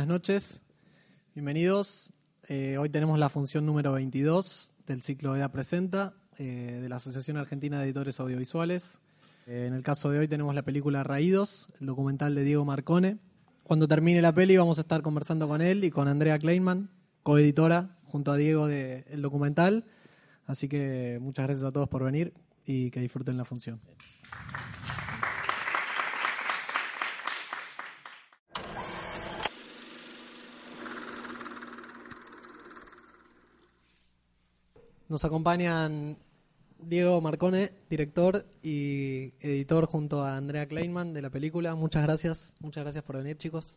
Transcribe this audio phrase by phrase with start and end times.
[0.00, 0.62] buenas noches.
[1.34, 2.14] Bienvenidos.
[2.48, 7.36] Eh, hoy tenemos la función número 22 del ciclo EDA Presenta eh, de la Asociación
[7.36, 8.98] Argentina de Editores Audiovisuales.
[9.46, 13.18] Eh, en el caso de hoy tenemos la película Raídos, el documental de Diego Marcone.
[13.62, 16.88] Cuando termine la peli vamos a estar conversando con él y con Andrea Kleinman,
[17.22, 19.84] coeditora junto a Diego del documental.
[20.46, 22.32] Así que muchas gracias a todos por venir
[22.64, 23.82] y que disfruten la función.
[35.10, 36.16] Nos acompañan
[36.78, 41.74] Diego Marcone, director y editor junto a Andrea Kleinman de la película.
[41.74, 43.76] Muchas gracias, muchas gracias por venir chicos.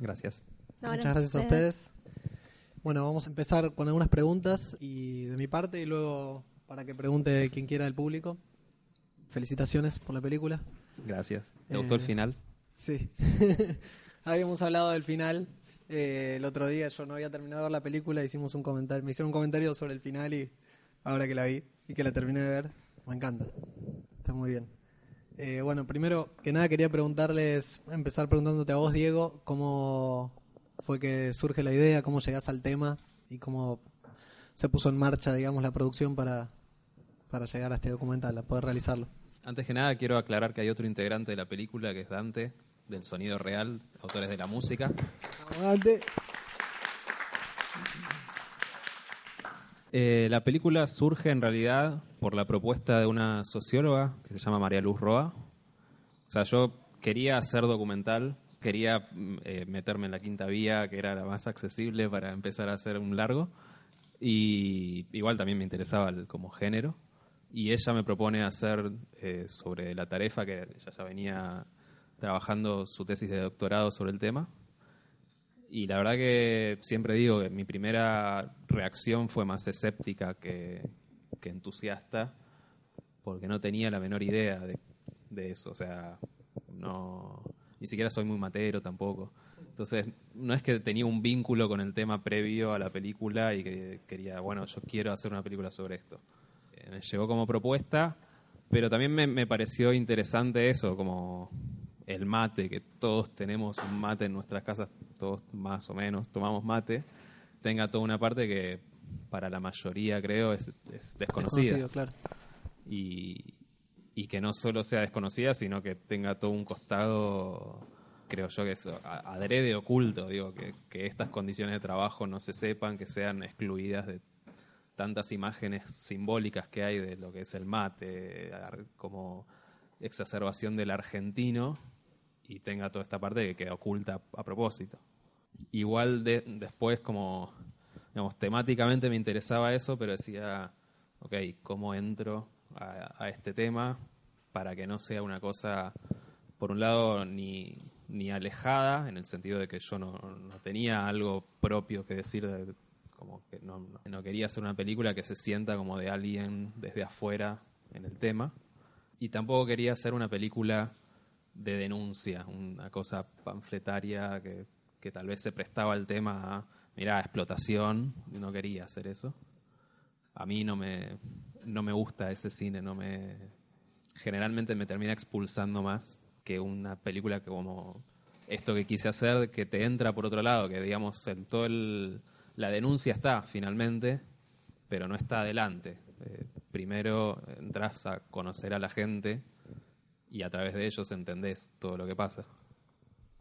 [0.00, 0.42] Gracias.
[0.80, 1.92] muchas gracias a ustedes.
[2.82, 6.94] Bueno, vamos a empezar con algunas preguntas y de mi parte y luego para que
[6.94, 8.38] pregunte quien quiera del público.
[9.28, 10.62] Felicitaciones por la película.
[11.06, 11.52] Gracias.
[11.68, 12.36] ¿Te gustó el eh, final?
[12.78, 13.10] Sí.
[14.24, 15.46] Habíamos hablado del final
[15.88, 19.04] eh, el otro día yo no había terminado de ver la película, hicimos un comentario,
[19.04, 20.50] me hicieron un comentario sobre el final y
[21.02, 22.70] ahora que la vi y que la terminé de ver,
[23.06, 23.46] me encanta.
[24.18, 24.66] Está muy bien.
[25.36, 30.32] Eh, bueno, primero que nada quería preguntarles, empezar preguntándote a vos, Diego, cómo
[30.78, 33.80] fue que surge la idea, cómo llegás al tema y cómo
[34.54, 36.50] se puso en marcha, digamos, la producción para,
[37.30, 39.08] para llegar a este documental, a poder realizarlo.
[39.44, 42.52] Antes que nada, quiero aclarar que hay otro integrante de la película que es Dante,
[42.88, 44.90] del sonido real, autores de la música.
[49.92, 54.58] Eh, la película surge en realidad por la propuesta de una socióloga que se llama
[54.58, 55.32] María Luz Roa.
[55.36, 60.98] O sea, yo quería hacer documental, quería mm, eh, meterme en la quinta vía, que
[60.98, 63.50] era la más accesible para empezar a hacer un largo.
[64.18, 66.96] Y igual también me interesaba como género.
[67.52, 71.66] Y ella me propone hacer eh, sobre la tarefa que ella ya venía
[72.18, 74.48] trabajando su tesis de doctorado sobre el tema.
[75.74, 80.88] Y la verdad que siempre digo que mi primera reacción fue más escéptica que,
[81.42, 82.32] entusiasta,
[83.22, 85.72] porque no tenía la menor idea de, eso.
[85.72, 86.18] O sea,
[86.72, 87.42] no,
[87.80, 89.32] ni siquiera soy muy matero tampoco.
[89.68, 93.64] Entonces, no es que tenía un vínculo con el tema previo a la película y
[93.64, 96.20] que quería, bueno, yo quiero hacer una película sobre esto.
[96.76, 98.16] Eh, me llegó como propuesta,
[98.70, 101.50] pero también me, me pareció interesante eso, como
[102.06, 104.88] el mate, que todos tenemos un mate en nuestras casas,
[105.18, 107.02] todos más o menos tomamos mate,
[107.62, 108.80] tenga toda una parte que
[109.30, 110.70] para la mayoría creo es,
[111.18, 111.88] desconocida.
[111.88, 112.12] claro.
[112.86, 113.54] Y,
[114.14, 117.80] y que no solo sea desconocida, sino que tenga todo un costado,
[118.28, 122.52] creo yo que es adrede oculto, digo, que, que estas condiciones de trabajo no se
[122.52, 124.20] sepan, que sean excluidas de
[124.94, 128.52] tantas imágenes simbólicas que hay de lo que es el mate,
[128.96, 129.46] como
[130.00, 131.78] exacerbación del argentino,
[132.48, 134.98] y tenga toda esta parte que queda oculta a propósito.
[135.72, 137.52] Igual de, después como,
[138.12, 140.72] digamos, temáticamente me interesaba eso, pero decía,
[141.20, 143.98] ok, ¿cómo entro a, este tema
[144.52, 145.92] para que no sea una cosa,
[146.58, 147.76] por un lado, ni,
[148.08, 152.76] ni alejada, en el sentido de que yo no, no tenía algo propio que decir,
[153.10, 157.02] como que no, no quería hacer una película que se sienta como de alguien desde
[157.02, 157.58] afuera
[157.92, 158.52] en el tema,
[159.18, 160.92] y tampoco quería hacer una película
[161.54, 164.66] de denuncia, una cosa panfletaria que,
[165.00, 166.66] que tal vez se prestaba al tema a,
[166.96, 169.34] mira, explotación, no quería hacer eso.
[170.34, 171.18] A mí no me,
[171.64, 173.36] no me gusta ese cine, no me
[174.16, 178.04] generalmente me termina expulsando más que una película que como
[178.46, 182.20] esto que quise hacer que te entra por otro lado, que digamos en todo el
[182.56, 184.20] la denuncia está finalmente,
[184.88, 185.98] pero no está adelante.
[186.24, 189.42] Eh, primero entras a conocer a la gente
[190.34, 192.44] y a través de ellos entendés todo lo que pasa.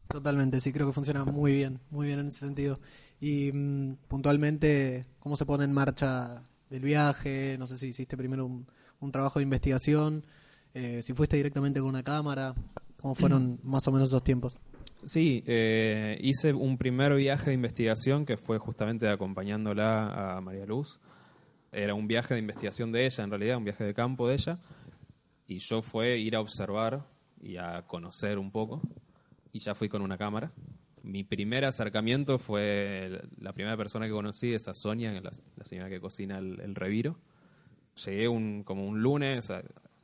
[0.08, 2.80] Totalmente, sí, creo que funciona muy bien, muy bien en ese sentido.
[3.20, 7.56] Y mm, puntualmente, ¿cómo se pone en marcha el viaje?
[7.58, 10.24] No sé si hiciste primero un, trabajo de investigación,
[10.76, 12.54] eh, si fuiste directamente con una cámara,
[13.02, 14.60] ¿cómo fueron más o menos esos tiempos?
[15.04, 21.00] Sí, eh, hice un primer viaje de investigación que fue justamente acompañándola a María Luz.
[21.72, 24.60] Era un viaje de investigación de ella, en realidad, un viaje de campo de ella
[25.48, 27.06] y yo fue ir a observar
[27.42, 28.82] y a conocer un poco
[29.52, 30.52] y ya fui con una cámara.
[31.04, 36.00] Mi primer acercamiento fue la primera persona que conocí, esa Sonia, la, la señora que
[36.00, 37.20] cocina el, reviro.
[38.06, 39.52] Llegué un, como un lunes,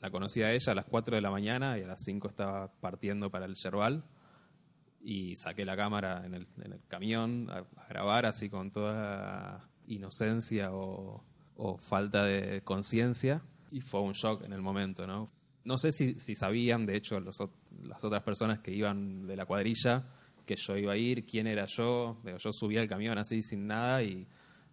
[0.02, 2.72] la conocí a ella a las 4 de la mañana y a las 5 estaba
[2.82, 4.04] partiendo para el Yerbal
[5.02, 6.48] y saqué la cámara en el,
[6.90, 11.24] camión a, grabar así con toda inocencia o,
[11.56, 15.32] o falta de conciencia y fue un shock en el momento, ¿no?
[15.64, 20.06] No sé si, si sabían, de hecho, las otras personas que iban de la cuadrilla,
[20.46, 22.18] que yo iba a ir, quién era yo.
[22.24, 24.28] Pero yo subí al camión así sin nada y,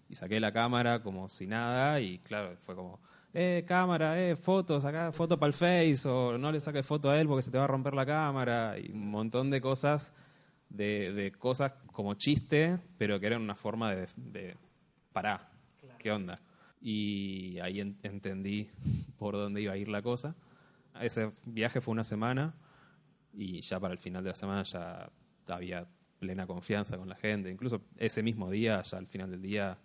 [0.09, 3.01] y saqué la cámara como si nada y claro, fue como,
[3.35, 7.21] eh, cámara, eh, fotos, acá, foto para el Face, o no le saques foto a
[7.21, 10.15] él porque se te va a romper la cámara, y un montón de cosas,
[10.71, 14.57] de, de cosas como chiste, pero que eran una forma de, de
[15.13, 15.51] pará,
[15.99, 16.41] ¿qué onda?
[16.89, 18.71] Y ahí en- entendí
[19.19, 20.37] por dónde iba a ir la cosa.
[21.01, 22.55] Ese viaje fue una semana
[23.35, 25.11] y ya para el final de la semana ya
[25.49, 25.85] había
[26.21, 27.51] plena confianza con la gente.
[27.51, 29.79] Incluso ese mismo día, ya al final del día,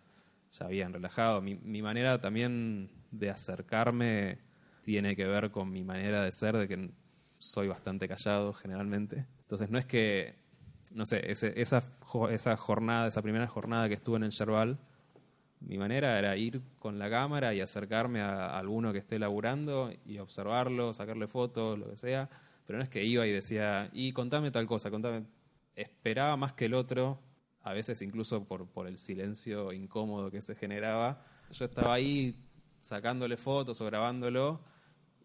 [0.60, 1.42] ya habían relajado.
[1.42, 4.38] Mi, mi manera también de acercarme
[4.84, 6.92] tiene que ver con mi manera de ser, de que
[7.40, 9.26] soy bastante callado generalmente.
[9.42, 10.36] Entonces no es que,
[10.94, 11.82] no sé, esa,
[12.30, 14.78] esa jornada, esa primera jornada que estuve en el Yerbal,
[15.62, 20.18] mi manera era ir con la cámara y acercarme a, alguno que esté laburando y
[20.18, 22.30] observarlo, sacarle fotos, lo que sea.
[22.66, 25.26] Pero no es que iba y decía, y contame tal cosa, contame.
[25.76, 27.20] Esperaba más que el otro,
[27.62, 31.24] a veces incluso por, por el silencio incómodo que se generaba.
[31.52, 32.36] Yo estaba ahí
[32.82, 34.62] sacándole fotos o grabándolo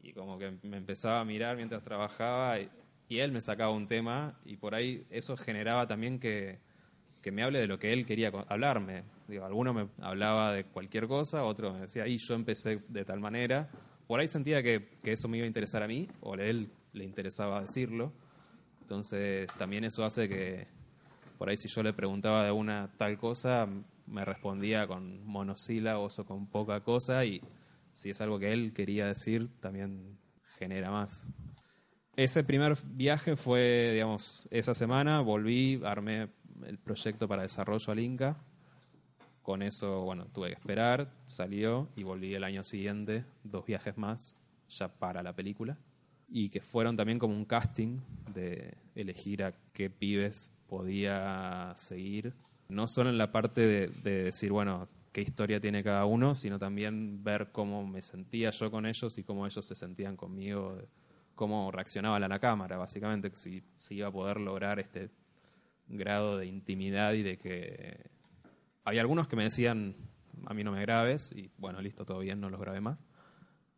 [0.02, 2.68] y como que me empezaba a mirar mientras trabajaba y,
[3.08, 6.60] y él me sacaba un tema y por ahí eso generaba también que,
[7.22, 9.04] que me hable de lo que él quería hablarme.
[9.28, 13.20] Digo, alguno me hablaba de cualquier cosa, otro me decía, y yo empecé de tal
[13.20, 13.68] manera.
[14.06, 16.70] Por ahí sentía que, que eso me iba a interesar a mí, o a él
[16.92, 18.12] le interesaba decirlo.
[18.80, 20.66] Entonces también eso hace que,
[21.38, 23.68] por ahí si yo le preguntaba de una tal cosa,
[24.06, 27.42] me respondía con monosílabos o con poca cosa, y
[27.92, 30.18] si es algo que él quería decir, también
[30.58, 31.24] genera más.
[32.14, 36.28] Ese primer viaje fue, digamos, esa semana, volví, armé
[36.66, 38.36] el proyecto para desarrollo al Inca.
[39.42, 44.34] Con eso, bueno, tuve que esperar, salió y volví el año siguiente, dos viajes más,
[44.68, 45.78] ya para la película.
[46.28, 48.00] Y que fueron también como un casting
[48.34, 52.34] de elegir a qué pibes podía seguir.
[52.68, 56.58] No solo en la parte de, de decir, bueno, qué historia tiene cada uno, sino
[56.58, 60.76] también ver cómo me sentía yo con ellos y cómo ellos se sentían conmigo,
[61.36, 65.10] cómo reaccionaban a la cámara, básicamente, si, si iba a poder lograr este
[65.88, 68.10] grado de intimidad y de que
[68.84, 69.96] había algunos que me decían
[70.46, 72.98] a mí no me grabes y bueno listo todo bien no los grabé más.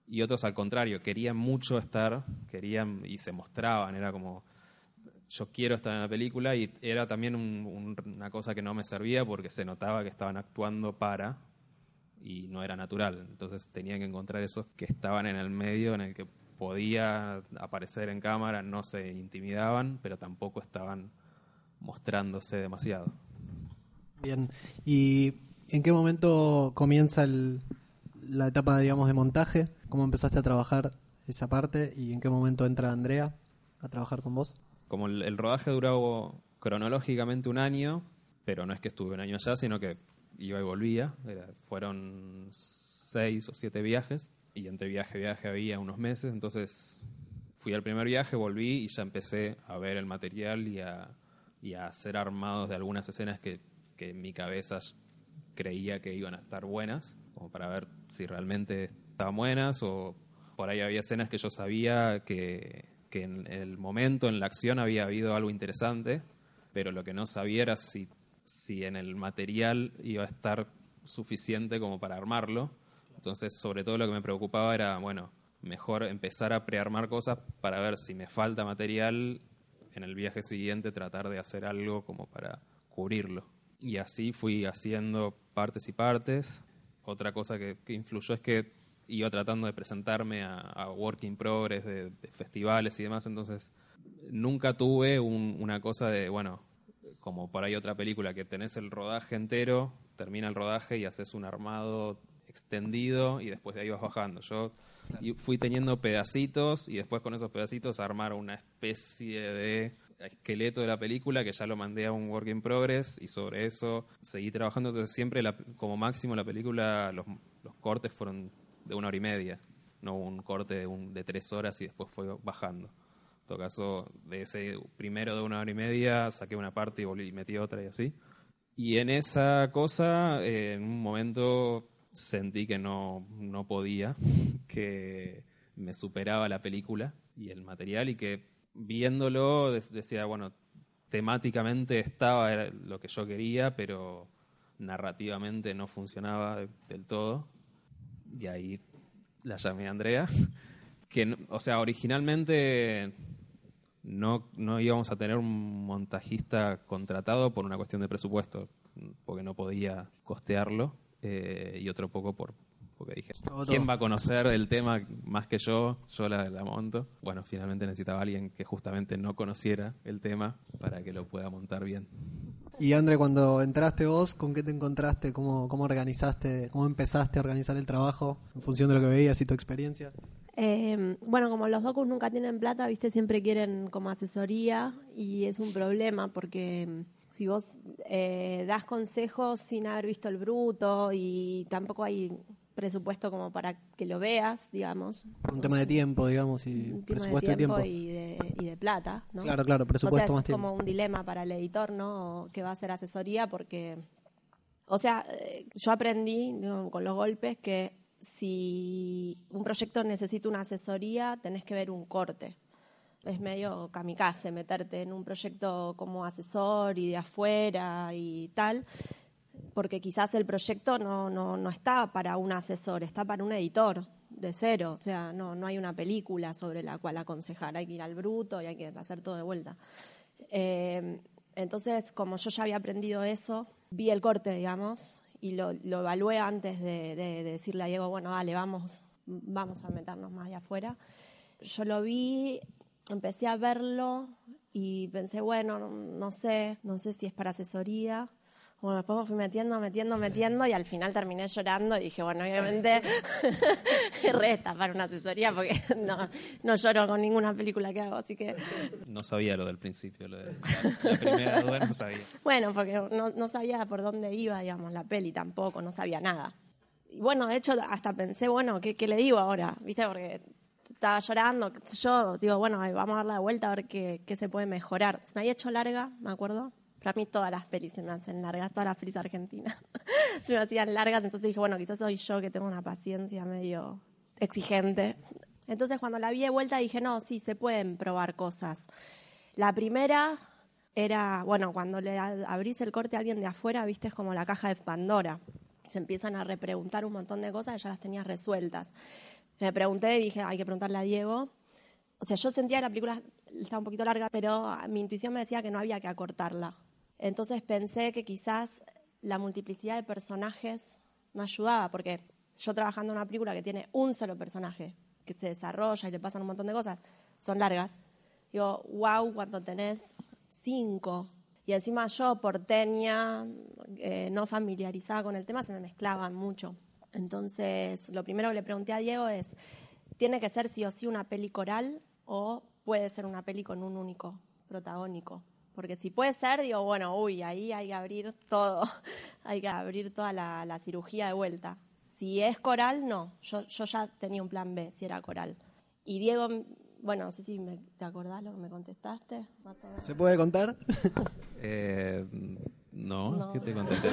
[0.07, 4.43] Y otros al contrario querían mucho estar querían y se mostraban era como
[5.31, 8.73] yo quiero estar en la película y era también un- un- una cosa que no
[8.73, 11.37] me servía porque se notaba que estaban actuando para
[12.23, 13.27] y no era natural.
[13.29, 16.27] Entonces tenía que encontrar esos que estaban en el medio en el que
[16.59, 21.11] podía aparecer en cámara no se intimidaban pero tampoco estaban
[21.81, 23.13] mostrándose demasiado
[24.23, 24.51] Bien.
[24.85, 25.35] ¿Y
[25.69, 27.61] en qué momento comienza el-
[28.29, 29.69] la etapa, digamos, de montaje?
[29.89, 30.93] ¿Cómo empezaste a trabajar
[31.27, 31.95] esa parte?
[31.97, 33.37] ¿Y en qué momento entra Andrea
[33.81, 34.55] a trabajar con vos?
[34.89, 38.03] como el, el rodaje duró cronológicamente un año,
[38.47, 39.99] pero no es que estuve un año allá, sino que
[40.39, 41.15] iba y volvía.
[41.27, 46.33] Era- fueron seis o siete viajes, y entre viaje y viaje había unos meses.
[46.33, 47.07] Entonces
[47.59, 51.11] fui al primer viaje, volví y ya empecé a ver el material y a,
[51.61, 53.61] y a hacer armados de algunas escenas que,
[53.97, 54.81] que en mi cabeza
[55.55, 60.15] creía que iban a estar buenas, como para ver si realmente estaban buenas o
[60.57, 64.79] por ahí había escenas que yo sabía que, que en el momento, en la acción,
[64.79, 66.23] había habido algo interesante,
[66.73, 68.09] pero lo que no sabía era si,
[68.45, 70.69] si en el material iba a estar
[71.05, 72.71] suficiente como para armarlo.
[73.15, 77.81] Entonces, sobre todo lo que me preocupaba era, bueno, mejor empezar a prearmar cosas para
[77.81, 79.41] ver si me falta material
[79.95, 83.45] en el viaje siguiente, tratar de hacer algo como para cubrirlo.
[83.81, 86.63] Y así fui haciendo partes y partes.
[87.05, 88.73] Otra cosa que, influyó es que
[89.07, 93.73] iba tratando de presentarme a, a work in progress de, de festivales y demás, entonces
[94.31, 96.63] nunca tuve un- una cosa de, bueno,
[97.21, 101.35] como por ahí otra película, que tenés el rodaje entero, termina el rodaje y haces
[101.35, 104.41] un armado extendido y después de ahí vas bajando.
[104.41, 104.73] Yo
[105.21, 110.87] y fui teniendo pedacitos y después con esos pedacitos armar una especie de esqueleto de
[110.87, 114.51] la película que ya lo mandé a un work in progress y sobre eso seguí
[114.51, 114.89] trabajando.
[114.91, 117.27] Entonces siempre la- como máximo la película, los,
[117.63, 118.51] los cortes fueron
[118.85, 119.61] de una hora y media,
[120.03, 122.89] no un corte de, un- de tres horas y después fue bajando.
[122.89, 127.05] En todo caso, de ese primero de una hora y media saqué una parte y
[127.05, 128.13] volví y metí otra y así.
[128.77, 134.17] Y en esa cosa, eh, en un momento sentí que no, no podía,
[134.69, 135.45] que
[135.77, 140.53] me superaba la película y el material y que viéndolo decía, bueno,
[141.09, 144.29] temáticamente estaba lo que yo quería, pero
[144.79, 147.49] narrativamente no funcionaba de- del todo.
[148.39, 148.81] Y ahí
[149.43, 150.27] la llamé a Andrea,
[151.09, 153.13] que, o sea, originalmente
[154.03, 158.69] no, no íbamos a tener un montajista contratado por una cuestión de presupuesto,
[159.25, 162.55] porque no podía costearlo, eh, y otro poco por
[162.99, 163.33] porque dije,
[163.69, 165.99] ¿quién va a conocer el tema más que yo?
[166.09, 167.07] Yo la, la monto.
[167.23, 171.85] Bueno, finalmente necesitaba alguien que justamente no conociera el tema para que lo pueda montar
[171.85, 172.09] bien.
[172.81, 175.33] Y André, cuando entraste vos, ¿con qué te encontraste?
[175.33, 179.41] ¿Cómo, cómo organizaste, cómo empezaste a organizar el trabajo en función de lo que veías
[179.41, 180.13] y tu experiencia?
[180.57, 185.61] Eh, bueno, como los docus nunca tienen plata, viste, siempre quieren como asesoría y es
[185.61, 187.77] un problema porque mm, si vos
[188.07, 192.37] eh, das consejos sin haber visto el bruto y tampoco hay
[192.75, 195.25] presupuesto como para que lo veas, digamos.
[195.53, 197.97] Un tema de tiempo, digamos, y un presupuesto de tiempo, de tiempo.
[197.97, 199.45] Y, de, y de plata, ¿no?
[199.45, 200.67] Claro, claro, presupuesto o sea, más es tiempo.
[200.67, 202.49] como un dilema para el editor, ¿no?
[202.53, 203.99] Que va a hacer asesoría porque,
[204.87, 210.63] o sea, eh, yo aprendí digo, con los golpes que si un proyecto necesita una
[210.63, 212.57] asesoría, tenés que ver un corte.
[213.29, 218.87] Es medio kamikaze meterte en un proyecto como asesor y de afuera y tal,
[219.75, 224.07] porque quizás el proyecto no, no, no está para un asesor, está para un editor
[224.31, 224.93] de cero.
[224.93, 228.15] O sea, no, no hay una película sobre la cual aconsejar, hay que ir al
[228.15, 229.77] bruto y hay que hacer todo de vuelta.
[230.51, 231.21] Eh,
[231.55, 236.39] entonces, como yo ya había aprendido eso, vi el corte, digamos, y lo, lo evalué
[236.39, 240.55] antes de, de- de decirle a Diego, bueno, dale, vamos, vamos a meternos más de
[240.55, 240.97] afuera.
[241.61, 242.61] Yo lo vi,
[243.11, 244.29] empecé a verlo
[244.73, 248.29] y pensé, bueno, no, sé, no sé si es para asesoría.
[248.81, 252.45] Bueno, después me fui metiendo, metiendo, metiendo y al final terminé llorando y dije, bueno,
[252.45, 253.03] obviamente
[254.33, 256.29] resta para una asesoría porque no,
[256.63, 258.55] no lloro con ninguna película que hago, así que
[259.07, 262.19] No sabía lo del principio, lo de la, la primera duda no sabía.
[262.45, 266.55] bueno, porque no, no sabía por dónde iba, digamos, la peli tampoco, no sabía nada.
[267.11, 269.77] Y bueno, de hecho, hasta pensé, bueno, ¿qué, qué le digo ahora?
[269.81, 270.07] ¿Viste?
[270.07, 270.41] Porque
[270.99, 274.49] estaba llorando, yo, digo, bueno, vamos a dar la vuelta a ver qué, qué se
[274.49, 275.21] puede mejorar.
[275.27, 276.73] Se me había hecho larga, me acuerdo.
[277.01, 279.77] Para mí todas las pelis se me hacen largas, todas las pelis argentinas
[280.43, 284.01] se me hacían largas, entonces dije, bueno, quizás soy yo que tengo una paciencia medio
[284.41, 285.15] exigente.
[285.69, 288.89] Entonces cuando la vi de vuelta dije, no, sí, se pueden probar cosas.
[289.55, 290.37] La primera
[290.97, 294.45] era, bueno, cuando le abrís el corte a alguien de afuera, viste, es como la
[294.45, 295.39] caja de Pandora.
[295.87, 298.93] Se empiezan a repreguntar un montón de cosas que ya las tenías resueltas.
[299.61, 301.49] Me pregunté y dije, hay que preguntarle a Diego.
[302.21, 303.23] O sea, yo sentía que la película
[303.61, 306.77] estaba un poquito larga, pero mi intuición me decía que no había que acortarla.
[307.19, 308.85] Entonces pensé que quizás
[309.23, 311.01] la multiplicidad de personajes
[311.35, 312.21] me ayudaba, porque
[312.57, 316.21] yo trabajando en una película que tiene un solo personaje, que se desarrolla y le
[316.21, 316.99] pasan un montón de cosas,
[317.39, 317.99] son largas.
[318.53, 320.15] Digo, wow, cuando tenés
[320.49, 321.29] cinco.
[321.67, 323.47] Y encima yo, porteña,
[323.99, 326.75] eh, no familiarizada con el tema, se me mezclaban mucho.
[327.13, 329.47] Entonces, lo primero que le pregunté a Diego es,
[330.17, 333.83] ¿tiene que ser sí o sí una peli coral o puede ser una peli con
[333.83, 334.39] un único
[334.69, 335.43] protagónico?
[335.75, 338.83] Porque si puede ser, digo, bueno, uy, ahí hay que abrir todo,
[339.45, 341.79] hay que abrir toda la, la cirugía de vuelta.
[342.17, 345.57] Si es coral, no, yo, yo ya tenía un plan B, si era coral.
[346.05, 346.49] Y Diego,
[347.01, 350.05] bueno, no sé si me, te acordás lo que me contestaste, más o menos.
[350.05, 350.77] ¿Se puede contar?
[351.61, 352.25] Eh,
[352.99, 353.53] no, No.
[353.53, 354.11] ¿qué te contesté?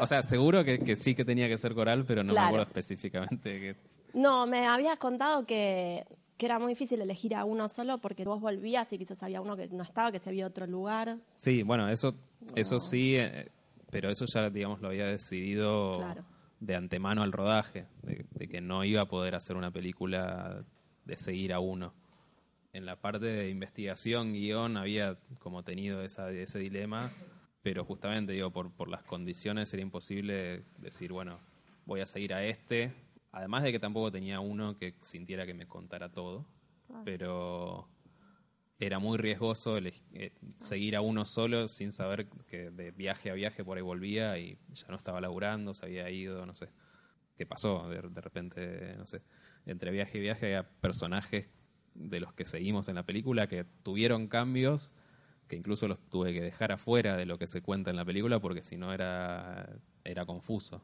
[0.00, 2.46] O sea, seguro que, que sí que tenía que ser coral, pero no Claro.
[2.46, 3.48] me acuerdo específicamente.
[3.48, 3.76] de qué.
[4.14, 6.04] No, me habías contado que,
[6.36, 9.56] que era muy difícil elegir a uno solo porque vos volvías y quizás había uno
[9.56, 11.18] que no estaba, que se había otro lugar.
[11.36, 12.14] Sí, bueno, eso,
[12.54, 13.50] eso sí, eh,
[13.90, 16.24] pero eso ya, digamos, lo había decidido Claro.
[16.60, 20.64] de antemano al rodaje, de, de que no iba a poder hacer una película
[21.04, 21.92] de seguir a uno.
[22.72, 27.10] En la parte de investigación, guion, había como tenido esa, ese dilema,
[27.66, 31.40] pero justamente, digo, por, por las condiciones era imposible decir, bueno,
[31.84, 32.92] voy a seguir a este.
[33.32, 36.46] Además de que tampoco tenía uno que sintiera que me contara todo,
[37.04, 37.88] pero
[38.78, 43.64] era muy riesgoso eh, seguir a uno solo sin saber que de viaje a viaje
[43.64, 46.68] por ahí volvía y ya no estaba laburando, se había ido, no sé
[47.36, 47.88] qué pasó.
[47.88, 49.22] De, de repente, no sé,
[49.64, 51.48] entre viaje y viaje había personajes
[51.94, 54.92] de los que seguimos en la película que tuvieron cambios
[55.48, 58.40] que incluso los tuve que dejar afuera de lo que se cuenta en la película
[58.40, 59.68] porque si no era,
[60.04, 60.82] era confuso.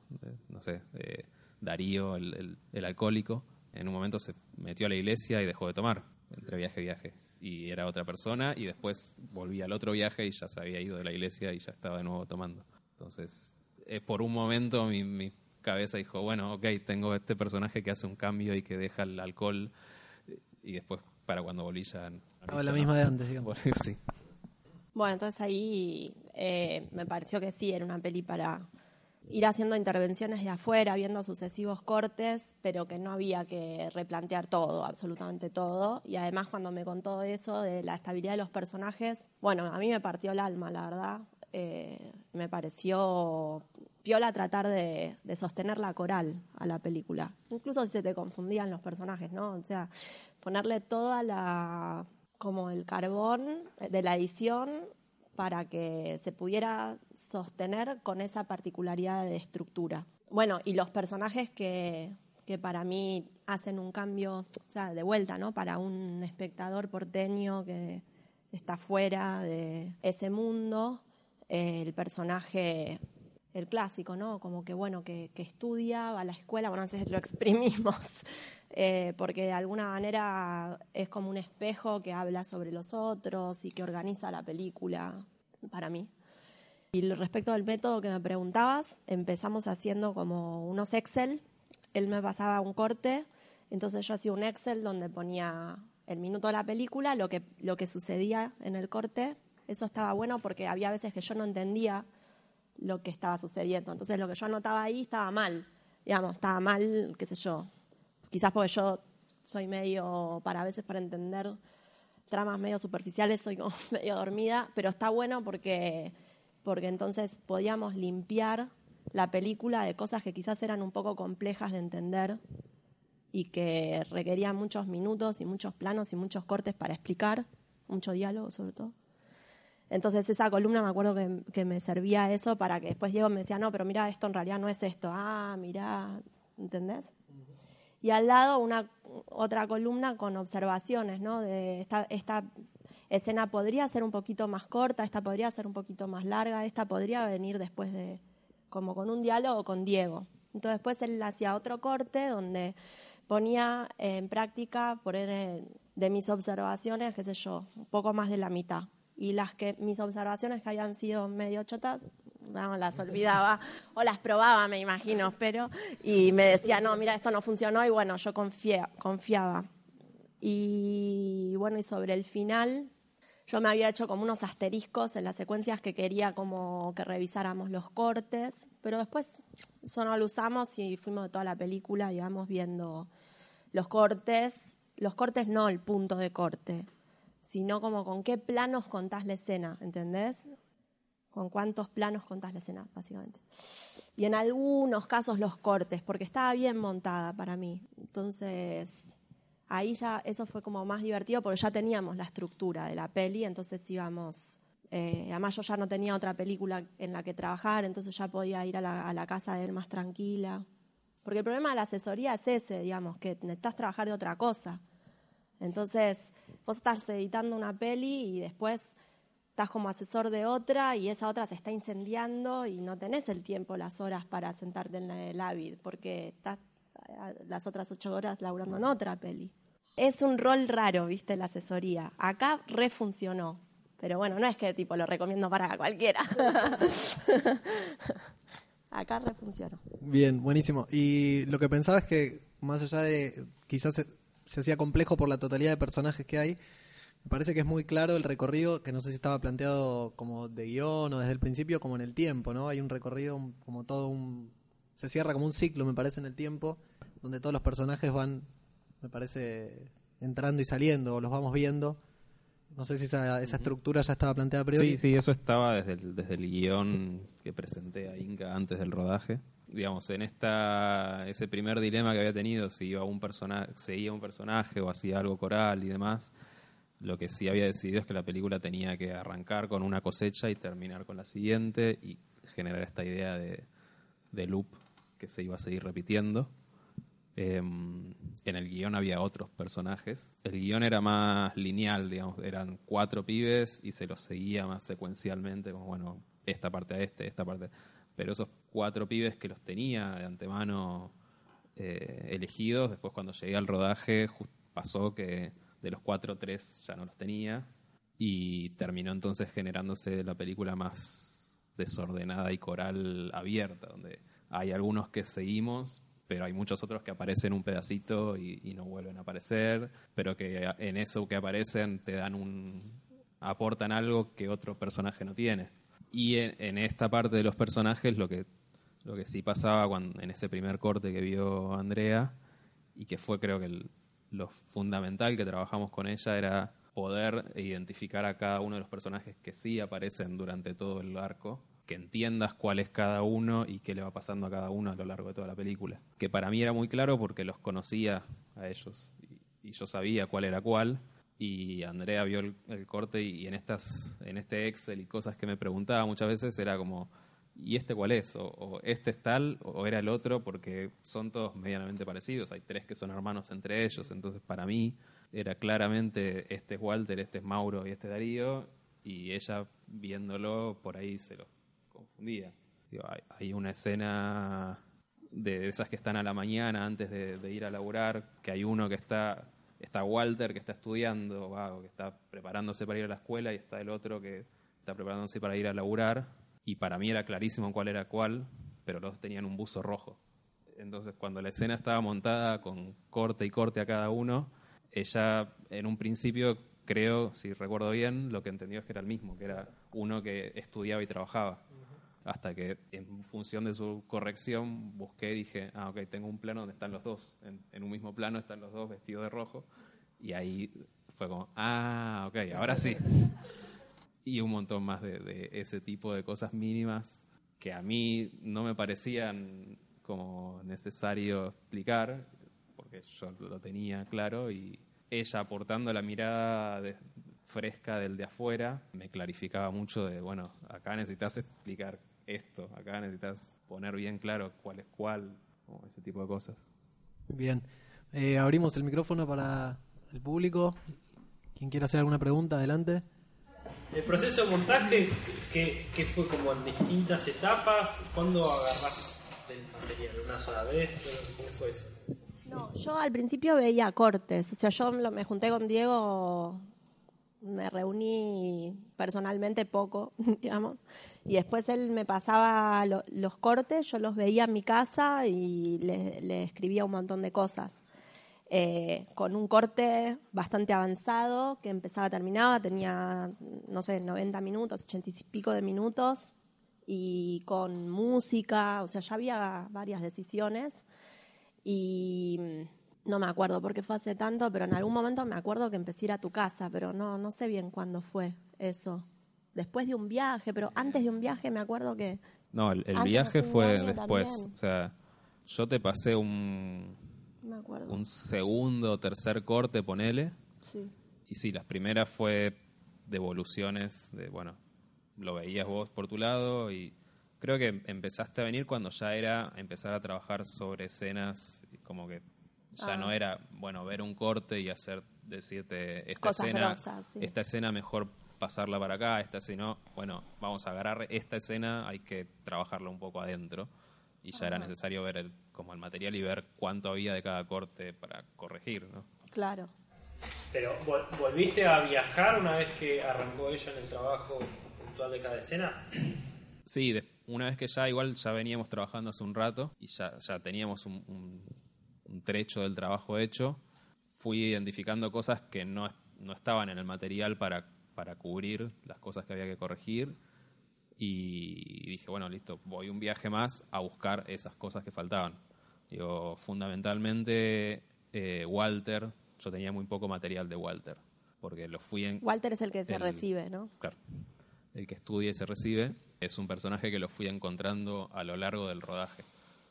[0.48, 1.24] No sé, eh,
[1.60, 5.66] Darío, el, el- el alcohólico, en un momento se metió a la iglesia y dejó
[5.66, 7.14] de tomar entre viaje y viaje.
[7.40, 10.96] Y era otra persona y después volvía al otro viaje y ya se había ido
[10.96, 12.64] de la iglesia y ya estaba de nuevo tomando.
[12.92, 17.90] Entonces, eh, por un momento mi, mi cabeza dijo, bueno, ok, tengo este personaje que
[17.90, 19.72] hace un cambio y que deja el alcohol
[20.62, 22.10] y después para cuando volví ya...
[22.10, 22.76] no, la no.
[22.76, 23.58] misma de antes, digamos.
[23.84, 23.96] sí.
[24.94, 28.60] Bueno, entonces ahí eh, me pareció que sí, era una peli para,
[29.32, 34.84] ir haciendo intervenciones de afuera, viendo sucesivos cortes, pero que no había que replantear todo,
[34.84, 36.02] absolutamente todo.
[36.04, 39.88] Y además cuando me contó eso de la estabilidad de los personajes, bueno, a mí
[39.88, 41.20] me partió el alma, la verdad.
[41.52, 43.62] Eh, me pareció
[44.02, 47.32] piola tratar de, de, sostener la coral a la película.
[47.50, 49.52] Incluso si se te confundían los personajes, ¿no?
[49.52, 49.88] O sea,
[50.40, 52.04] ponerle toda la
[52.42, 54.68] como el carbón de la edición
[55.36, 60.06] para que se pudiera sostener con esa particularidad de estructura.
[60.28, 62.10] Bueno, y los personajes que,
[62.44, 65.52] que para mí hacen un cambio, o sea, de vuelta, ¿no?
[65.52, 68.02] Para un espectador porteño que
[68.50, 71.00] está fuera de ese mundo,
[71.48, 72.98] eh, el personaje,
[73.54, 74.40] el clásico, ¿no?
[74.40, 78.24] Como que, bueno, que, que estudia, va a la escuela, bueno, entonces lo exprimimos,
[78.74, 83.70] eh, porque de alguna manera es como un espejo que habla sobre los otros y
[83.70, 85.14] que organiza la película
[85.70, 86.08] para mí.
[86.92, 91.42] Y respecto al método que me preguntabas, empezamos haciendo como unos Excel.
[91.94, 93.26] Él me pasaba un corte,
[93.70, 95.76] entonces yo hacía un Excel donde ponía
[96.06, 99.36] el minuto de la película, lo que, lo que sucedía en el corte.
[99.68, 102.04] Eso estaba bueno porque había veces que yo no entendía
[102.78, 103.92] lo que estaba sucediendo.
[103.92, 105.66] Entonces lo que yo anotaba ahí estaba mal.
[106.04, 107.66] Digamos, estaba mal, qué sé yo,
[108.32, 108.98] quizás porque yo
[109.44, 111.54] soy medio, para a veces para entender
[112.28, 116.12] tramas medio superficiales, soy como medio dormida, pero está bueno porque,
[116.64, 118.70] porque entonces podíamos limpiar
[119.12, 122.38] la película de cosas que quizás eran un poco complejas de entender
[123.32, 127.44] y que requerían muchos minutos y muchos planos y muchos cortes para explicar,
[127.86, 128.92] mucho diálogo sobre todo.
[129.90, 133.40] Entonces esa columna me acuerdo que, que me servía eso para que después Diego me
[133.40, 135.10] decía, no, pero mira, esto en realidad no es esto.
[135.12, 136.22] Ah, mira,
[136.56, 137.12] ¿entendés?
[138.02, 138.90] Y al lado una
[139.26, 141.40] otra columna con observaciones, ¿no?
[141.40, 142.44] De esta, esta
[143.08, 146.84] escena podría ser un poquito más corta, esta podría ser un poquito más larga, esta
[146.86, 148.20] podría venir después de,
[148.68, 150.26] como con un diálogo con Diego.
[150.54, 152.74] Entonces después él hacía otro corte donde
[153.28, 158.84] ponía en práctica, de mis observaciones, qué sé yo, un poco más de la mitad.
[159.14, 162.02] Y las que mis observaciones que habían sido medio chotas,
[162.50, 163.60] no, las olvidaba
[163.94, 165.70] o las probaba, me imagino, pero
[166.02, 169.64] y me decía, no, mira, esto no funcionó y bueno, yo confiaba.
[170.40, 172.90] Y bueno, y sobre el final,
[173.46, 177.70] yo me había hecho como unos asteriscos en las secuencias que quería como que revisáramos
[177.70, 179.40] los cortes, pero después
[179.82, 183.08] eso no lo usamos y fuimos de toda la película, digamos, viendo
[183.72, 186.86] los cortes, los cortes no el punto de corte,
[187.42, 190.38] sino como con qué planos contás la escena, ¿entendés?
[191.32, 193.40] Con cuántos planos contás la escena, básicamente.
[194.14, 197.80] Y en algunos casos los cortes, porque estaba bien montada para mí.
[197.96, 199.16] Entonces,
[199.68, 203.44] ahí ya eso fue como más divertido porque ya teníamos la estructura de la peli,
[203.44, 204.60] entonces íbamos...
[204.94, 208.66] Eh, además yo ya no tenía otra película en la que trabajar, entonces ya podía
[208.66, 210.62] ir a la, a la casa de él más tranquila.
[211.22, 214.80] Porque el problema de la asesoría es ese, digamos, que necesitas trabajar de otra cosa.
[215.60, 216.34] Entonces,
[216.66, 218.94] vos estás editando una peli y después
[219.52, 223.42] estás como asesor de otra y esa otra se está incendiando y no tenés el
[223.42, 226.58] tiempo, las horas para sentarte en el Avid, porque estás
[227.06, 229.52] eh, las otras ocho horas laburando en otra peli.
[229.94, 232.14] Es un rol raro, viste, la asesoría.
[232.16, 233.60] Acá refuncionó,
[234.00, 236.22] pero bueno, no es que tipo lo recomiendo para cualquiera.
[238.90, 239.78] Acá refuncionó.
[240.00, 240.86] Bien, buenísimo.
[240.90, 244.06] Y lo que pensaba es que más allá de quizás se,
[244.46, 246.58] se hacía complejo por la totalidad de personajes que hay,
[247.24, 250.48] me parece que es muy claro el recorrido, que no sé si estaba planteado como
[250.48, 252.68] de guion o desde el principio, como en el tiempo, ¿no?
[252.68, 254.50] Hay un recorrido como todo un...
[254.96, 256.78] Se cierra como un ciclo, me parece, en el tiempo,
[257.22, 258.42] donde todos los personajes van,
[259.00, 261.96] me parece, entrando y saliendo, o los vamos viendo.
[262.76, 264.84] No sé si esa, esa estructura ya estaba planteada primero.
[264.84, 268.90] Sí, sí, eso estaba desde el, desde el guion que presenté a Inca antes del
[268.90, 269.40] rodaje.
[269.66, 274.20] Digamos, en esta ese primer dilema que había tenido, si iba un personaje, seguía un
[274.20, 276.32] personaje o hacía algo coral y demás,
[277.02, 280.48] lo que sí había decidido es que la película tenía que arrancar con una cosecha
[280.50, 283.64] y terminar con la siguiente y generar esta idea de,
[284.30, 284.66] de loop
[285.18, 286.48] que se iba a seguir repitiendo.
[287.34, 290.30] Em, en el guion había otros personajes.
[290.44, 295.72] El guion era más lineal, digamos, eran cuatro pibes y se los seguía más secuencialmente,
[295.72, 297.70] como bueno, esta parte a este, esta parte.
[298.14, 301.12] Pero esos cuatro pibes que los tenía de antemano
[301.76, 304.28] eh, elegidos, después cuando llegué al rodaje
[304.74, 307.66] pasó que de los cuatro, tres ya no los tenía.
[308.18, 315.24] Y terminó entonces generándose la película más desordenada y coral abierta, donde hay algunos que
[315.24, 320.36] seguimos, pero hay muchos otros que aparecen un pedacito y, no vuelven a aparecer, pero
[320.36, 323.00] que en eso que aparecen te dan un.
[323.40, 325.70] aportan algo que otro personaje no tiene.
[326.10, 328.46] Y en, esta parte de los personajes lo que
[329.04, 332.34] Lo que sí pasaba cuando, en ese primer corte que vio Andrea,
[332.94, 333.90] y que fue creo que el-
[334.32, 339.36] lo fundamental que trabajamos con ella era poder identificar a cada uno de los personajes
[339.42, 343.94] que sí aparecen durante todo el arco, que entiendas cuál es cada uno y qué
[343.94, 346.00] le va pasando a cada uno a lo largo de toda la película.
[346.18, 348.22] Que para mí era muy claro porque los conocía
[348.56, 351.00] a ellos y, y yo sabía cuál era cuál.
[351.38, 355.46] Y Andrea vio el, el corte y, en estas en este Excel y cosas que
[355.46, 357.10] me preguntaba muchas veces era como
[357.54, 358.36] ¿y este cuál es?
[358.36, 362.52] O, o este es tal o era el otro porque son todos medianamente parecidos.
[362.52, 364.10] Hay tres que son hermanos entre ellos.
[364.10, 364.96] Entonces para mí
[365.32, 368.68] era claramente este es Walter, este es Mauro y este es Darío.
[369.04, 371.46] Y ella viéndolo por ahí se lo
[371.88, 372.52] confundía.
[373.08, 374.78] Hay, hay una escena
[375.32, 378.88] de esas que están a la mañana antes de, ir a laburar, que hay uno
[378.88, 379.48] que está,
[379.80, 383.56] está Walter que está estudiando, va, que está preparándose para ir a la escuela y
[383.56, 384.44] está el otro que
[384.78, 386.26] está preparándose para ir a laburar.
[386.64, 388.46] Y para mí era clarísimo cuál era cuál,
[388.84, 390.18] pero los tenían un buzo rojo.
[390.76, 394.50] Entonces cuando la escena estaba montada con corte y corte a cada uno,
[394.92, 399.06] ella en un principio creo, si recuerdo bien, lo que entendió es que era el
[399.06, 401.62] mismo, que era uno que estudiaba y trabajaba.
[402.24, 406.60] Hasta que en función de su corrección busqué y dije, ah, ok, tengo un plano
[406.60, 407.40] donde están los dos.
[407.72, 409.64] En un mismo plano están los dos vestidos de rojo.
[410.20, 410.72] Y ahí
[411.14, 412.96] fue como, ah, ok, ahora sí.
[414.24, 417.24] Y un montón más de, de ese tipo de cosas mínimas
[417.58, 422.26] que a mí no me parecían como necesario explicar,
[422.76, 424.78] porque yo lo tenía claro y
[425.10, 426.82] ella aportando la mirada
[427.44, 433.54] fresca del de afuera me clarificaba mucho de, bueno, acá necesitas explicar esto, acá necesitas
[433.68, 435.36] poner bien claro cuál es cuál,
[435.68, 436.56] o ese tipo de cosas.
[437.28, 437.62] Bien.
[438.12, 439.78] Eh, abrimos el micrófono para
[440.12, 440.74] el público.
[441.54, 443.02] Quien quiera hacer alguna pregunta, adelante.
[443.94, 445.10] El proceso de montaje,
[445.52, 450.16] que, que fue como en distintas etapas, ¿cuándo agarraste el material?
[450.24, 450.90] ¿Una sola vez?
[451.36, 451.84] ¿Cómo fue eso?
[452.48, 456.58] No, yo al principio veía cortes, o sea, yo me junté con Diego,
[457.42, 460.76] me reuní personalmente poco, digamos,
[461.26, 465.78] y después él me pasaba lo- los cortes, yo los veía en mi casa y
[465.78, 467.81] le escribía un montón de cosas.
[468.54, 473.30] Eh, con un corte bastante avanzado que empezaba, terminaba, tenía,
[473.66, 476.34] no sé, 90 minutos, 80 y pico de minutos,
[476.86, 480.84] y con música, o sea, ya había varias decisiones
[481.64, 485.70] y mm, no me acuerdo porque fue hace tanto, pero en algún momento me acuerdo
[485.70, 489.02] que empecé a ir a tu casa, pero no, no sé bien cuándo fue eso.
[489.54, 492.20] Después de un viaje, pero antes de un viaje me acuerdo que...
[492.52, 494.26] No, el, viaje fue después.
[494.26, 494.52] también.
[494.52, 494.92] O sea,
[495.46, 496.98] yo te pasé un,
[497.52, 497.92] me acuerdo.
[497.92, 500.32] un segundo o tercer corte, ponele.
[500.60, 500.90] Sí.
[501.28, 502.56] Y sí, las primeras fue
[503.06, 504.56] devoluciones de, bueno,
[505.16, 506.94] lo veías vos por tu lado y
[507.38, 512.06] creo que empezaste a venir cuando ya era empezar a trabajar sobre escenas, y como
[512.08, 512.22] que
[512.74, 512.96] ya Ah.
[512.96, 517.18] no era, bueno, ver un corte y hacer, decirte, esta Cosas escena, grosas, sí.
[517.22, 521.98] esta escena mejor pasarla para acá, esta escena, bueno, vamos a agarrar esta escena, hay
[522.00, 523.68] que trabajarla un poco adentro.
[524.22, 527.44] Y ya era necesario ver el, como el material y ver cuánto había de cada
[527.46, 529.04] corte para corregir, ¿no?
[529.30, 529.68] Claro.
[530.52, 534.38] Pero, ¿vol- ¿volviste a viajar una vez que arrancó ella en el trabajo
[534.84, 535.88] puntual de cada escena?
[536.64, 540.16] Sí, de- una vez que ya igual ya veníamos trabajando hace un rato y ya,
[540.18, 541.44] ya teníamos un, un-
[542.04, 543.58] un trecho del trabajo hecho,
[544.12, 545.88] fui identificando cosas que no,
[546.20, 550.14] no estaban en el material para, para cubrir las cosas que había que corregir
[550.98, 555.34] y dije, bueno, listo, voy un viaje más a buscar esas cosas que faltaban.
[555.90, 560.96] Digo, fundamentalmente eh, Walter, yo tenía muy poco material de Walter,
[561.40, 563.68] porque lo fui en, Walter es el que se El- recibe, ¿no?
[563.78, 563.96] Claro.
[564.74, 568.36] El que estudia y se recibe es un personaje que lo fui encontrando a lo
[568.36, 569.22] largo del rodaje.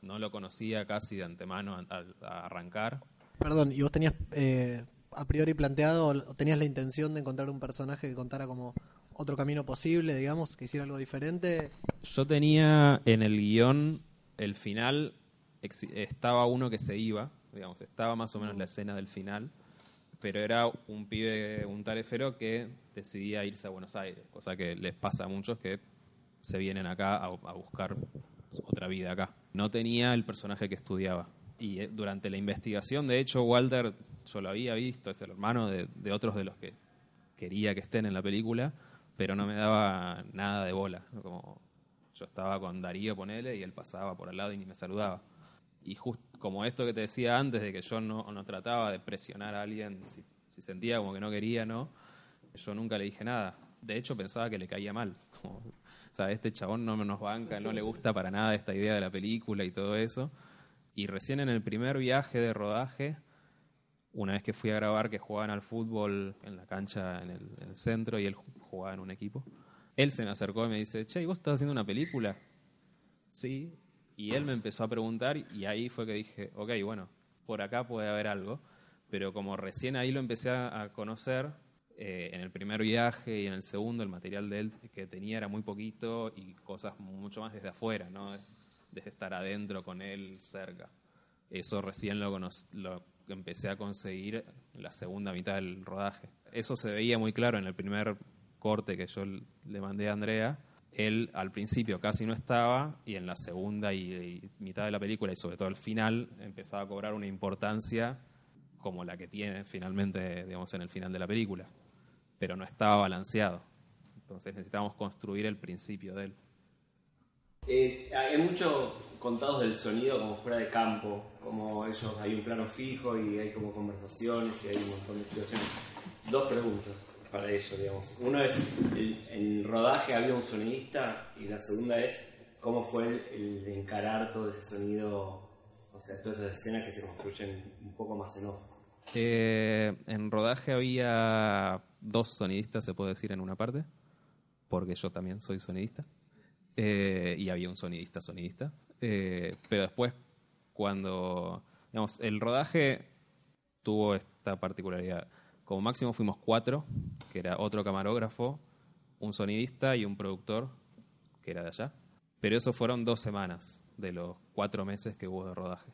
[0.01, 2.99] No lo conocía casi de antemano al- al a arrancar.
[3.39, 7.59] Perdón, ¿y vos tenías eh, a priori planteado, o tenías la intención de encontrar un
[7.59, 8.73] personaje que contara como
[9.13, 11.69] otro camino posible, digamos, que hiciera algo diferente?
[12.03, 14.01] Yo tenía en el guion,
[14.37, 15.13] el final,
[15.61, 19.51] estaba uno que se iba, digamos, estaba más o menos la escena del final,
[20.19, 24.93] pero era un pibe, un tarefero que decidía irse a Buenos Aires, cosa que les
[24.93, 25.79] pasa a muchos que
[26.41, 27.95] se vienen acá a, a buscar
[28.63, 29.35] otra vida acá.
[29.53, 31.27] No tenía el personaje que estudiaba.
[31.59, 33.93] Y eh, durante la investigación, de hecho, Walter,
[34.25, 36.73] yo lo había visto, es el hermano de, de otros de los que
[37.37, 38.73] quería que estén en la película,
[39.21, 41.05] pero no me daba nada de bola.
[41.21, 41.61] Como
[42.15, 45.21] yo estaba con Darío, ponele, y él pasaba por al lado y ni me saludaba.
[45.83, 48.99] Y justo como esto que te decía antes, de que yo no, no trataba de
[48.99, 51.89] presionar a alguien si, si sentía como que no quería, ¿no?
[52.55, 53.55] Yo nunca le dije nada.
[53.79, 55.15] De hecho, pensaba que le caía mal.
[55.39, 55.73] Como, o
[56.11, 59.11] sea, este chabón no nos banca, no le gusta para nada esta idea de la
[59.11, 60.31] película y todo eso.
[60.95, 63.17] Y recién en el primer viaje de rodaje,
[64.13, 67.51] una vez que fui a grabar que jugaban al fútbol en la cancha en el,
[67.59, 68.35] en el centro y él
[68.71, 69.43] jugaba en un equipo,
[69.95, 72.37] él se me acercó y me dice, che, ¿y vos estás haciendo una película?
[73.31, 73.73] Sí.
[74.15, 77.09] Y él me empezó a preguntar y ahí fue que dije, ok, bueno,
[77.45, 78.61] por acá puede haber algo.
[79.09, 81.51] Pero como recién ahí lo empecé a, conocer,
[81.97, 85.37] eh, en el primer viaje y en el segundo el material de él que tenía
[85.37, 88.31] era muy poquito y cosas mucho más desde afuera, ¿no?
[88.89, 90.89] Desde estar adentro con él cerca.
[91.49, 96.29] Eso recién lo, lo empecé a conseguir en la segunda mitad del rodaje.
[96.53, 98.17] Eso se veía muy claro en el primer
[98.61, 100.57] corte que yo le mandé a Andrea.
[100.93, 105.33] Él al principio casi no estaba y en la segunda y, mitad de la película
[105.33, 108.19] y sobre todo el final empezaba a cobrar una importancia
[108.77, 111.67] como la que tiene finalmente, digamos, en el final de la película.
[112.39, 113.61] Pero no estaba balanceado.
[114.15, 116.35] Entonces necesitábamos construir el principio de él.
[117.67, 122.65] Eh, hay mucho contados del sonido como fuera de campo, como ellos hay un plano
[122.65, 125.67] fijo y hay como conversaciones y hay un montón de situaciones.
[126.29, 128.05] Dos preguntas para ellos, digamos.
[128.19, 128.57] Uno es,
[128.95, 132.27] el, rodaje había un sonidista y la segunda es,
[132.59, 135.49] ¿cómo fue el, el encarar todo ese sonido,
[135.93, 138.71] o sea, todas esas escenas que se construyen un poco más en off?
[139.13, 143.83] Eh, en rodaje había dos sonidistas, se puede decir, en una parte,
[144.67, 146.05] porque yo también soy sonidista.
[146.77, 148.73] Eh, y había un sonidista, sonidista.
[149.01, 150.13] Eh, pero después,
[150.73, 151.63] cuando.
[151.91, 153.09] Digamos, el rodaje
[153.83, 155.27] tuvo esta particularidad.
[155.71, 156.83] Como máximo fuimos cuatro,
[157.31, 158.59] que era otro camarógrafo,
[159.19, 160.67] un sonidista y un productor,
[161.41, 161.93] que era de allá.
[162.41, 165.93] Pero eso fueron dos semanas de los cuatro meses que hubo de rodaje.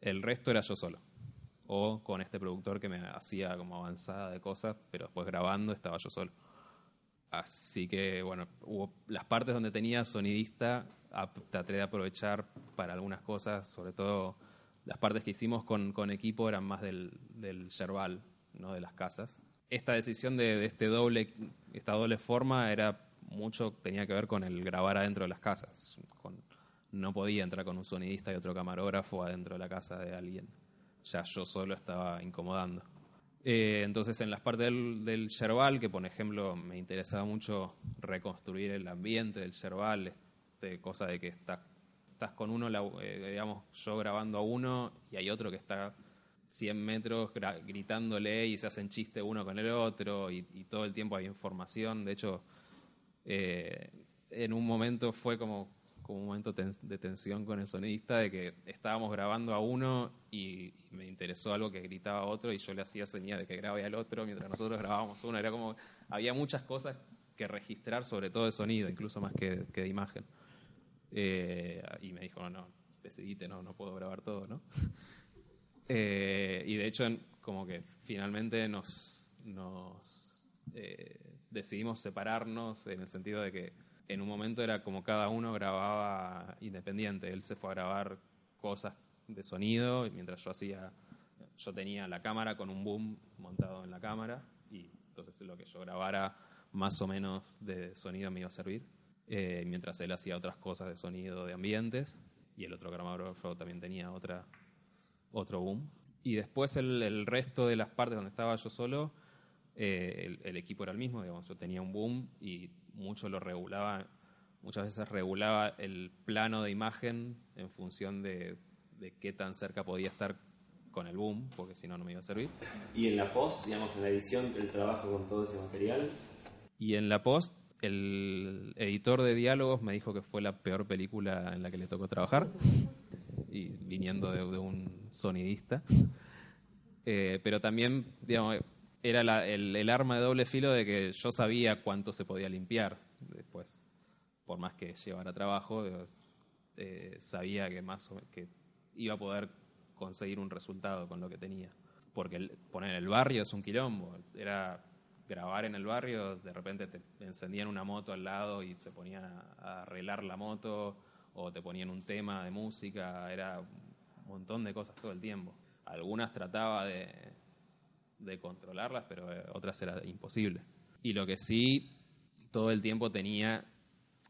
[0.00, 0.98] El resto era yo solo
[1.66, 5.98] o con este productor que me hacía como avanzada de cosas, pero después grabando estaba
[5.98, 6.32] yo solo.
[7.30, 10.86] Así que, bueno, hubo las partes donde tenía sonidista,
[11.50, 14.38] traté de aprovechar para algunas cosas, sobre todo
[14.86, 18.22] las partes que hicimos con, con equipo eran más del, del yerbal,
[18.58, 19.40] no de las casas.
[19.70, 21.34] Esta decisión de, este doble,
[21.72, 25.98] esta doble forma era mucho, tenía que ver con el grabar adentro de las casas.
[26.90, 30.48] No podía entrar con un sonidista y otro camarógrafo adentro de la casa de alguien
[31.04, 32.82] ya yo solo estaba incomodando.
[33.44, 38.72] Eh, entonces, en las partes del, del yerbal, que por ejemplo me interesaba mucho reconstruir
[38.72, 40.12] el ambiente del yerbal,
[40.52, 41.60] este, cosa de que estás,
[42.10, 42.68] estás con uno,
[43.00, 45.94] eh, digamos, yo grabando a uno y hay otro que está
[46.48, 47.30] 100 metros
[47.66, 52.04] gritándole y se hacen chiste uno con el otro y, todo el tiempo hay información.
[52.04, 52.42] De hecho,
[53.24, 53.90] eh,
[54.30, 55.70] en un momento fue como,
[56.02, 60.72] como un momento de tensión con el sonidista de que estábamos grabando a uno y,
[60.90, 63.84] me interesó algo que gritaba a otro y yo le hacía señal de que grababa
[63.84, 65.36] al otro mientras nosotros grabábamos uno.
[65.36, 65.76] Era como,
[66.08, 66.96] había muchas cosas
[67.36, 70.24] que registrar, sobre todo de sonido, incluso más que, de imagen.
[71.10, 72.68] Eh, y me dijo, no, no,
[73.02, 74.62] decidite, no, no puedo grabar todo, ¿no?
[75.88, 77.08] Eh, y de hecho,
[77.40, 81.18] como que finalmente nos, nos eh,
[81.50, 83.72] decidimos separarnos en el sentido de que
[84.08, 87.30] en un momento era como cada uno grababa independiente.
[87.32, 88.18] Él se fue a grabar
[88.56, 88.94] cosas
[89.26, 90.92] de sonido mientras yo hacía,
[91.58, 95.64] yo tenía la cámara con un boom montado en la cámara y entonces lo que
[95.66, 96.36] yo grabara
[96.72, 98.82] más o menos de sonido me iba a servir.
[99.26, 102.16] Eh, mientras él hacía otras cosas de sonido de ambientes
[102.56, 104.46] y el otro camarógrafo también tenía otra
[105.32, 105.90] otro boom.
[106.22, 109.12] Y después el, el resto de las partes donde estaba yo solo,
[109.76, 113.38] eh, el, el equipo era el mismo, digamos, yo tenía un boom y mucho lo
[113.40, 114.06] regulaba,
[114.62, 118.56] muchas veces regulaba el plano de imagen en función de,
[118.98, 120.36] de qué tan cerca podía estar
[120.90, 122.48] con el boom, porque si no, no me iba a servir.
[122.94, 126.10] Y en la post, digamos, en la edición, el trabajo con todo ese material,
[126.80, 131.52] Y en la post, el editor de diálogos me dijo que fue la peor película
[131.54, 132.48] en la que le tocó trabajar,
[133.50, 135.82] y viniendo de, un sonidista.
[137.10, 138.58] Eh, pero también, digamos,
[139.02, 142.98] era la- el, arma de doble filo de que yo sabía cuánto se podía limpiar
[143.20, 143.80] después.
[144.44, 145.84] Por más que llevara trabajo,
[146.76, 148.48] eh, sabía que más o- que
[148.94, 149.48] iba a poder
[149.94, 151.70] conseguir un resultado con lo que tenía.
[152.12, 154.16] Porque poner el barrio es un quilombo.
[154.34, 154.84] Era
[155.28, 159.24] grabar en el barrio, de repente te encendían una moto al lado y se ponían
[159.24, 160.96] a arreglar la moto,
[161.40, 165.54] o te ponían un tema de música, era un montón de cosas todo el tiempo.
[165.84, 170.60] Algunas trataba de, controlarlas, pero eh, otras era imposible.
[171.02, 171.96] Y lo que sí,
[172.50, 173.64] todo el tiempo tenía,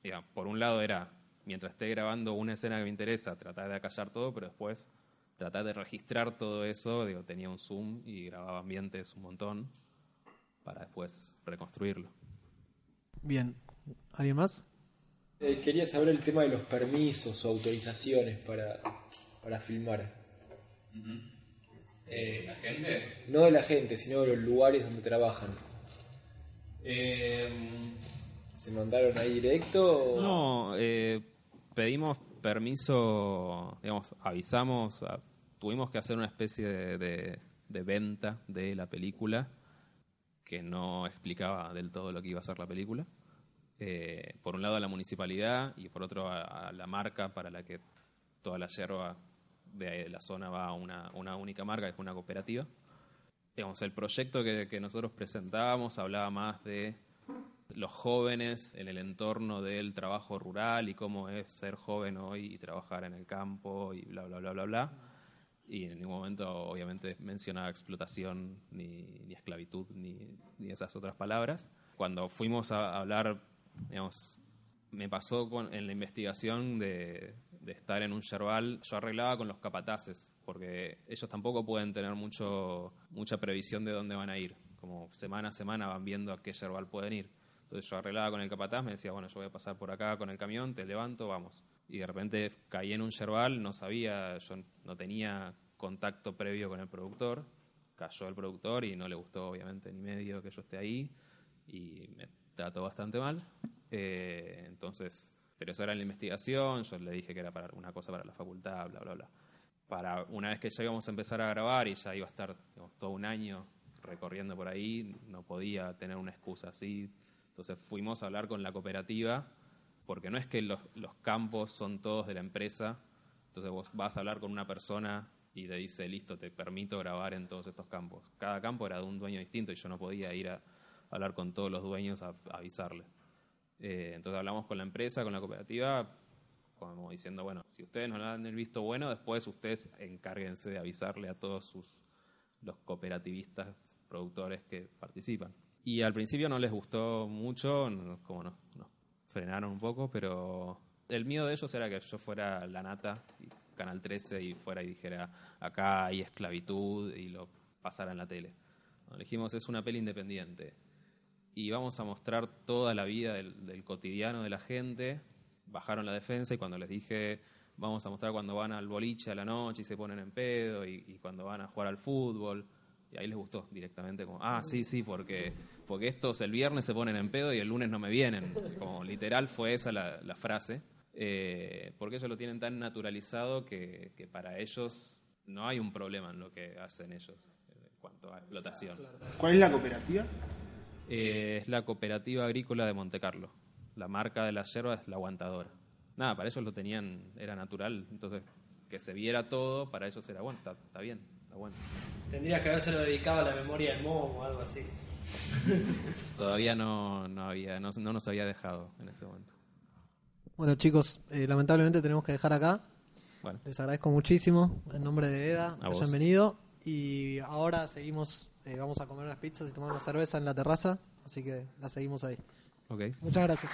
[0.03, 1.09] digamos, por un lado era,
[1.47, 4.91] mientras esté grabando una escena que me interesa, tratar de acallar todo, pero después
[5.37, 9.71] tratar de registrar todo eso, digo, tenía un zoom y grababa ambientes un montón
[10.63, 12.11] para después reconstruirlo.
[13.23, 13.57] Bien.
[14.13, 14.68] ¿Alguien más?
[15.41, 18.81] Eh, quería saber el tema de los permisos o autorizaciones para,
[19.43, 20.13] para filmar.
[22.07, 23.25] Eh, ¿La gente?
[23.29, 25.51] No de la gente, sino de los lugares donde trabajan.
[26.83, 27.49] Eh,
[28.57, 30.15] ¿Se mandaron ahí directo?
[30.15, 31.21] o- No, eh,
[31.75, 35.21] pedimos permiso, digamos, avisamos, a-
[35.59, 39.49] tuvimos que hacer una especie de, de- de venta de la película
[40.45, 43.07] que no explicaba del todo lo que iba a ser la película.
[43.81, 47.51] Eh, por un lado a la municipalidad y por otro a, a la marca para
[47.51, 47.81] la que
[48.43, 49.17] toda la yerba
[49.73, 52.67] de la zona va a una, una única marca, que es una cooperativa.
[53.55, 56.97] Digamos, el proyecto que, que nosotros presentábamos hablaba más de
[57.75, 62.59] los jóvenes en el entorno del trabajo rural y cómo es ser joven hoy y
[62.59, 64.93] trabajar en el campo y bla, bla, bla, bla, bla.
[65.67, 71.69] Y en ningún momento, obviamente, mencionaba explotación, ni, ni esclavitud, ni, ni esas otras palabras.
[71.97, 73.39] Cuando fuimos a hablar,
[73.89, 74.41] digamos,
[74.91, 77.35] me pasó en la investigación de,
[77.69, 82.15] de estar en un yerbal, yo arreglaba con los capataces, porque ellos tampoco pueden tener
[82.15, 84.57] mucho, mucha previsión de dónde van a ir.
[84.77, 87.31] Como semana a semana van viendo a qué yerbal pueden ir.
[87.65, 90.17] Entonces yo arreglaba con el capataz, me decía, bueno, yo voy a pasar por acá
[90.17, 91.63] con el camión, te levanto, vamos.
[91.89, 96.81] Y de repente caí en un yerbal, no sabía, yo no tenía contacto previo con
[96.81, 97.45] el productor,
[97.97, 101.11] cayó el productor y no le gustó obviamente ni medio que yo esté ahí
[101.67, 103.41] y me trató bastante mal.
[103.89, 108.11] Eh, entonces, pero eso era la investigación, yo le dije que era para una cosa
[108.11, 109.31] para la facultad, bla, bla, bla.
[109.87, 112.57] Para una vez que ya íbamos a empezar a grabar y ya iba a estar
[112.99, 113.65] todo un año
[114.03, 117.09] recorriendo por ahí, no podía tener una excusa así.
[117.51, 119.47] Entonces fuimos a hablar con la cooperativa,
[120.05, 122.99] porque no es que los, los campos son todos de la empresa,
[123.47, 127.35] entonces vos vas a hablar con una persona y te dice, listo, te permito grabar
[127.35, 128.33] en todos estos campos.
[128.37, 130.61] Cada campo era de un dueño distinto y yo no podía ir a
[131.11, 133.05] hablar con todos los dueños a, a avisarle.
[133.81, 136.11] Eh, entonces hablamos con la empresa, con la cooperativa,
[136.77, 141.29] como diciendo, bueno, si ustedes no le el visto bueno, después ustedes encárguense de avisarle
[141.29, 142.05] a todos sus
[142.63, 143.69] los cooperativistas,
[144.09, 145.55] productores que participan.
[145.85, 148.89] Y al principio no les gustó mucho, no- como nos, nos
[149.27, 153.23] frenaron un poco, pero el miedo de ellos era que yo fuera la nata,
[153.77, 157.49] Canal 13, y fuera y dijera, acá hay esclavitud, y lo
[157.81, 158.53] pasara en la tele.
[159.09, 160.75] No, le dijimos, es una peli independiente,
[161.59, 165.21] y vamos a mostrar toda la vida del, cotidiano de la gente.
[165.67, 167.41] Bajaron la defensa y cuando les dije,
[167.77, 170.87] vamos a mostrar cuando van al boliche a la noche y se ponen en pedo
[170.87, 172.65] y, y cuando van a jugar al fútbol.
[173.11, 175.53] Y ahí les gustó directamente, como, ah, sí, sí, porque,
[175.89, 178.55] porque estos el viernes se ponen en pedo y el lunes no me vienen.
[178.79, 180.81] Como literal fue esa la, la frase.
[181.13, 186.31] Eh, porque ellos lo tienen tan naturalizado que, que para ellos no hay un problema
[186.31, 188.97] en lo que hacen ellos en cuanto a explotación.
[189.39, 190.25] ¿Cuál es la cooperativa?
[191.09, 193.51] Eh, es la Cooperativa Agrícola de Monte Carlo.
[193.97, 195.71] La marca de la yerba es la aguantadora.
[196.17, 198.07] Nada, para ellos lo tenían, era natural.
[198.11, 198.43] Entonces,
[198.89, 201.77] que se viera todo, para ellos era bueno, está, está bien, está bueno.
[202.31, 204.87] Tendrías que habérselo dedicado a la memoria del momo o algo así.
[206.37, 209.53] Todavía no, no, había, no, no nos había dejado en ese momento.
[210.57, 212.83] Bueno, chicos, eh, lamentablemente tenemos que dejar acá.
[213.43, 215.97] Bueno, Les agradezco muchísimo en nombre de EDA que vos.
[215.99, 216.59] hayan venido.
[216.85, 220.55] Y ahora seguimos, eh, vamos a comer unas pizzas y tomar una cerveza en la
[220.55, 220.99] terraza.
[221.25, 222.37] Así que la seguimos ahí.
[222.89, 223.03] ok.
[223.23, 223.73] Muchas gracias.